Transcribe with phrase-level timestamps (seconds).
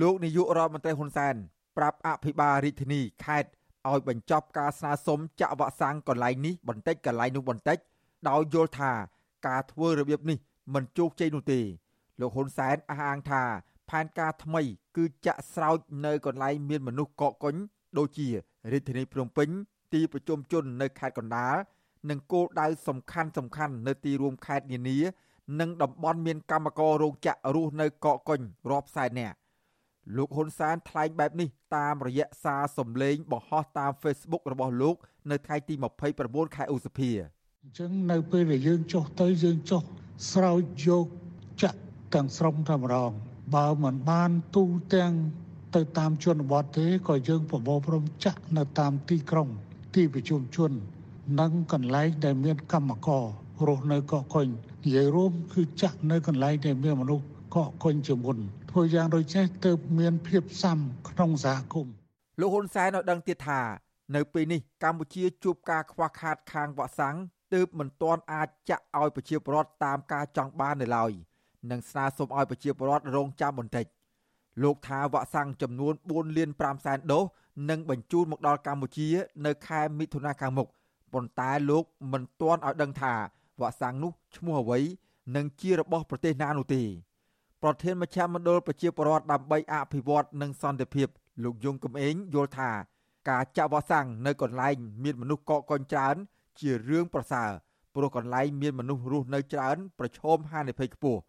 [0.00, 1.34] លោកនាយករដ្ឋមន្ត្រីហ៊ុនសែន
[1.76, 3.50] ប្រាប់អភិបាលរាជធានីខេត្ត
[3.90, 7.78] ឲ្យបញ្ចប់ការស្នើសុំចាក់វ៉ាក់សាំងកន្លែងនេះបន្តិចកន្លែងនោះបន្តិច
[8.28, 8.92] ដោយយល់ថា
[9.46, 10.38] ការធ្វើរបៀបនេះ
[10.74, 11.60] មិនជោគជ័យនោះទេ
[12.20, 13.42] លោកហ៊ុនសែនអះអាងថា
[13.88, 14.62] ផែនការថ្មី
[14.96, 17.54] គឺចាក់ស្រោចនៅកន្លែងមានមនុស្សកកកុញ
[17.98, 18.28] ដូចជា
[18.72, 19.48] រាជធានីភ្នំពេញ
[19.92, 21.54] ទីប្រជុំជននៅខេត្តកណ្ដាល
[22.10, 24.98] និងគោលដៅសំខាន់សំខាន់នៅទីរួមខេត្តនានា
[25.60, 29.36] និងតំបន់មានកម្មកររោងចក្ររស់នៅកកកុញរាប់សែននាក់
[30.16, 34.96] លោកហ៊ុនសែនថ្លែងបែបនេះតាមរយៈសារសំឡេងបង្ហោះតាម Facebook របស់លោក
[35.30, 35.74] នៅថ្ងៃទី
[36.14, 37.10] 29ខែឧសភា
[37.62, 39.82] អញ្ចឹងនៅពេលដែលយើងចុះទៅយើងចុះ
[40.32, 41.06] ស្រោចយក
[41.62, 41.80] ចាក់
[42.14, 43.10] ទាំងស្រុងតែម្ដង
[43.54, 45.12] បើមិនបានទូទាំង
[45.76, 49.48] ទៅតាមជនបទទេក៏យើងប្រមូលព្រមចាក់នៅតាមទីក្រុង
[49.94, 50.72] ទីប្រជុំជន
[51.40, 53.24] និងកន្លែងដែលមានកម្មករ
[53.68, 54.46] រស់នៅកកកុញ
[54.84, 58.38] និយាយរួមគឺចាក់នៅកន្លែងដែលមានមនុស្សកកកុញជាមុន
[58.70, 60.78] ធ្វើយ៉ាងដូចនេះទើបមានភាពសាំ
[61.08, 61.94] ក្នុងសហគមន៍
[62.40, 63.60] លោកហ៊ុនសែនឲ្យដឹងទៀតថា
[64.14, 67.16] នៅពេលនេះកម្ពុជាជួបការខ្វះខាតខាងវ៉ាក់សាំង
[67.54, 71.10] ទើបមិនទាន់អាចចាក់ឲ្យប្រជាពលរដ្ឋតាមការចង់បាននៅឡើយ
[71.70, 73.86] និងស្នើសុំឲ្យប្រជាពលរដ្ឋរងចាំបន្តិច
[74.62, 77.24] លោកថាវ៉ាក់សាំងចំនួន4លាន5សែនដូស
[77.70, 79.08] នឹងបញ្ជូនមកដល់កម្ពុជា
[79.46, 80.68] នៅខែមិថុនាខាងមុខ
[81.12, 83.14] ប៉ុន្តែលោកមិនទាន់ឲ្យដឹងថា
[83.60, 84.80] វ៉ាក់សាំងនោះឈ្មោះអ្វី
[85.36, 86.82] និងជារបស់ប្រទេសណានោះទេ
[87.62, 91.08] ប្រធានមជ្ឈមណ្ឌលប្រជាពលរដ្ឋដើម្បីអភិវឌ្ឍនិងសន្តិភាព
[91.44, 92.70] លោកយងកំឯងយល់ថា
[93.28, 96.16] ការចាក់វ៉ាក់សាំងនៅកន្លែងមានមនុស្សកកកុញច្រើន
[96.60, 97.50] ជារឿងប្រសើរ
[97.94, 101.20] ព្រោះកន្លែងមានមនុស្សរស់នៅច្រើនប្រឈមហានិភ័យខ្ពស់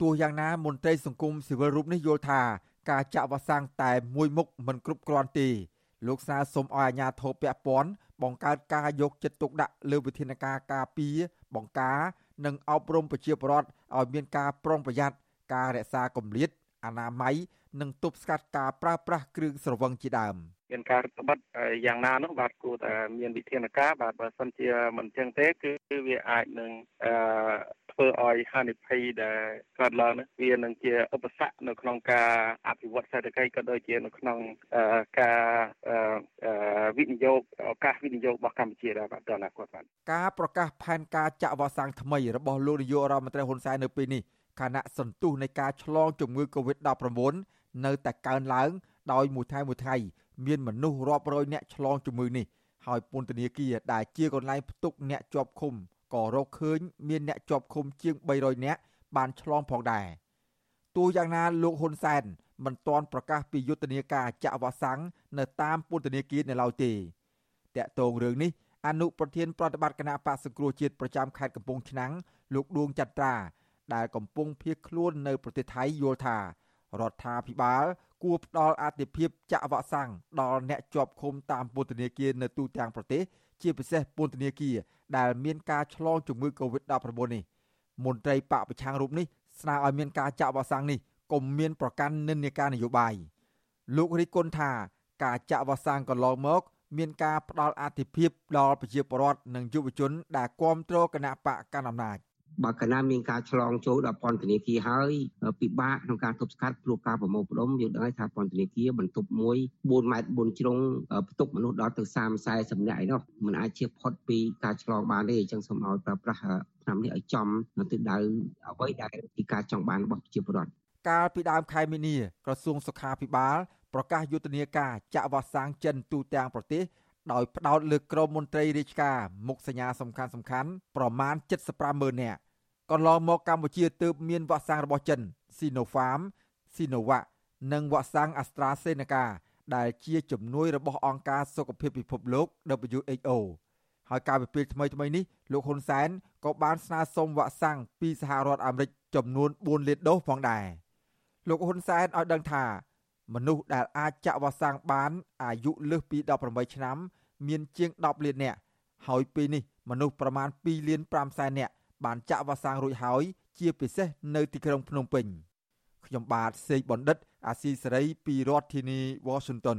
[0.00, 2.40] ទោះយ៉ាងណាមន្ត្រីសង្គមស៊ីវិលរូបនេះយល់ថា
[2.90, 5.48] ការចាក់វ៉ាក់សាំងតែមួយមុខមិនគ្រប់គ្រាន់ទេ
[6.06, 7.90] លោកសាសុំឲ្យអាជ្ញាធរពាក់ព័ន្ធ
[8.22, 11.16] បង្កើតការយកចិត្តទុកដាក់លើវិធានការការពារ
[11.54, 11.98] បង្ការ
[12.44, 15.16] និងអប់រំប្រជាពលរដ្ឋឲ្យមានការប្រុងប្រយ័ត្ន
[15.52, 16.50] ការរក្សាគម្លាត
[16.84, 17.36] អនាម័យ
[17.80, 20.36] និងទប់ស្កាត់ការប្រើប្រាស់គ្រឿងស្រវឹងជាដើម
[20.72, 21.40] មានការរដ្ឋបတ်
[21.86, 26.70] យ៉ាងណានោះបាទគួរតែមានវិធានការបាទបើសិនជាមិនចឹងទេគឺវាអាចនឹង
[27.04, 27.14] អឺ
[27.92, 29.40] ធ្វើឲ្យហានិភ័យដែល
[29.80, 32.30] កើតឡើងនេះវានឹងជាឧបសគ្គនៅក្នុងការ
[32.68, 34.38] អភិវឌ្ឍសេដ្ឋកិច្ចក៏ដូចជានៅក្នុង
[35.20, 35.42] ការ
[36.98, 44.22] វិនិយោគឱកាសវិនិយោគរបស់កម្ពុជាដែរបាទដល់អនាគតបាទការប្រកាសផែនការចាក់វ៉ាក់សាំងថ្មីរបស់លោកនាយករដ្ឋមន្ត្រីហ៊ុនសែននៅពេលនេះ
[44.60, 47.34] ខណៈសន្ទុះនៃការឆ្លងជំងឺ Covid-19
[47.84, 48.70] នៅតែកើនឡើង
[49.12, 49.96] ដោយមួយថ្ងៃមួយថ្ងៃ
[50.46, 52.46] មានមនុស្សរាប់រយនាក់ឆ្លងជំងឺនេះ
[52.86, 55.74] ហើយពន្ធនាគារដែលជាកន្លែងផ្ទុកអ្នកជាប់ឃុំ
[56.14, 58.80] ក៏រកឃើញមានអ្នកជាប់ឃុំជាង300នាក់
[59.16, 60.06] បានឆ្លងផងដែរ
[60.96, 62.22] ទោះយ៉ាងណាលោកហ៊ុនសែន
[62.64, 65.00] មិនទាន់ប្រកាសពីយុទ្ធនាការចាក់វ៉ាក់សាំង
[65.38, 66.92] នៅតាមពន្ធនាគារនៅឡើយទេ
[67.76, 68.50] តាក់ទងរឿងនេះ
[68.86, 72.12] អនុប្រធានប្រតិបត្តិគណៈបកសង្គ្រោះជាតិប្រចាំខេត្តកំពង់ឆ្នាំង
[72.54, 73.34] លោកដួងចត្រា
[73.94, 76.38] ដែលកំពុងភៀសខ្លួននៅប្រទេសថៃយល់ថា
[77.00, 77.84] រដ្ឋាភិបាល
[78.22, 80.10] គួរផ្ដល់អាទិភាពចាក់វ៉ាក់សាំង
[80.40, 83.22] ដល់អ្នកជាប់ឃុំតាមពន្ធនាគារនៅទូទាំងប្រទេស
[83.62, 84.76] ជាពិសេសពន្ធនាគារ
[85.16, 87.42] ដែលមានការឆ្លងជំងឺ Covid-19 នេះ
[88.04, 89.26] មន្ត្រីបកប្រឆាំងរូបនេះ
[89.60, 90.98] ស្នើឲ្យមានការចាក់វ៉ាក់សាំងនេះ
[91.32, 93.14] កុំមានប្រកាន់និន្នាការនយោបាយ
[93.96, 94.70] លោករិះគន់ថា
[95.24, 96.62] ការចាក់វ៉ាក់សាំងកន្លងមក
[96.98, 102.18] មានការផ្ដល់អាទិភាពដល់ប្រជាពលរដ្ឋនិងយុវជនដែលគ្រប់គ្រងគណៈបកកណ្ដាលអំណាច
[102.64, 105.12] បើកាលណាមានការឆ្លងចូលដល់ពន្ធនាគារហើយ
[105.60, 110.76] ពិបាកក្នុងការទប់ស្កាត់ព្រោះការប្រមូលផ្ដុំយើងដឹងហើយថាពន្ធនាគារបន្ទប់មួយ4ម៉ែត្រ4ជ្រុង
[111.30, 116.40] ផ្ទុកមនុស្សដល់ទៅ30 40នាក់ឯនោះมันអាចជៀសផុតពីការឆ្លងបានទេអញ្ចឹងសូមឲ្យប្រើប្រាស់
[116.82, 117.48] ឆ្នាំនេះឲ្យចំ
[117.78, 118.16] នៅទិដៅ
[118.68, 120.70] អ្វីដែលទីការចង់បានរបស់ប្រជាពលរដ្ឋ
[121.08, 122.16] កាលពីដើមខែមីនា
[122.46, 123.56] ក្រសួងសុខាភិបាល
[123.94, 126.84] ប្រកាសយុទ្ធនាការចាក់វ៉ាក់សាំងចិនទូទាំងប្រទេស
[127.32, 129.18] ដោយផ្ដោតលើក្រមមន្ត្រីរាជការ
[129.48, 131.34] មុខសញ្ញាសំខាន់សំខាន់ប្រមាណ
[131.68, 132.40] 75ម៉ឺននាក់
[132.92, 135.20] កន្លងមកកម្ពុជាទើបមានវ៉ាក់សាំងរបស់ចិន
[135.58, 136.20] Sinopharm
[136.74, 137.24] Sinovac
[137.72, 139.24] និងវ៉ាក់សាំង AstraZeneca
[139.74, 142.46] ដែលជាជំនួយរបស់អង្គការសុខភាពពិភពលោក
[142.88, 143.30] WHO
[144.10, 146.08] ហើយការវិភាគថ្មីថ្មីនេះលោកហ៊ុនសែន
[146.44, 150.64] ក៏បានស្នើសុំវ៉ាក់សាំងពីសហរដ្ឋអាមេរិកចំនួន4លានដូសផងដែរ
[151.48, 152.64] លោកហ៊ុនសែនឲ្យដឹងថា
[153.34, 155.10] មនុស្សដែលអាចចាក់វ៉ាក់សាំងបាន
[155.42, 156.96] អាយុលើសពី18ឆ្នាំ
[157.46, 158.58] មានជាង10លាននាក់
[159.06, 161.72] ហើយពេលនេះមនុស្សប្រមាណ2លាន5សែននាក់
[162.04, 163.22] បានចាក់វ៉ាក់សាំងរួចហើយ
[163.58, 165.26] ជាពិសេសនៅទីក្រុងភ្នំពេញ
[166.06, 169.78] ខ្ញុំបាទសេកបណ្ឌិត អាស៊ីសេរីពីរដ្ឋធានី Washington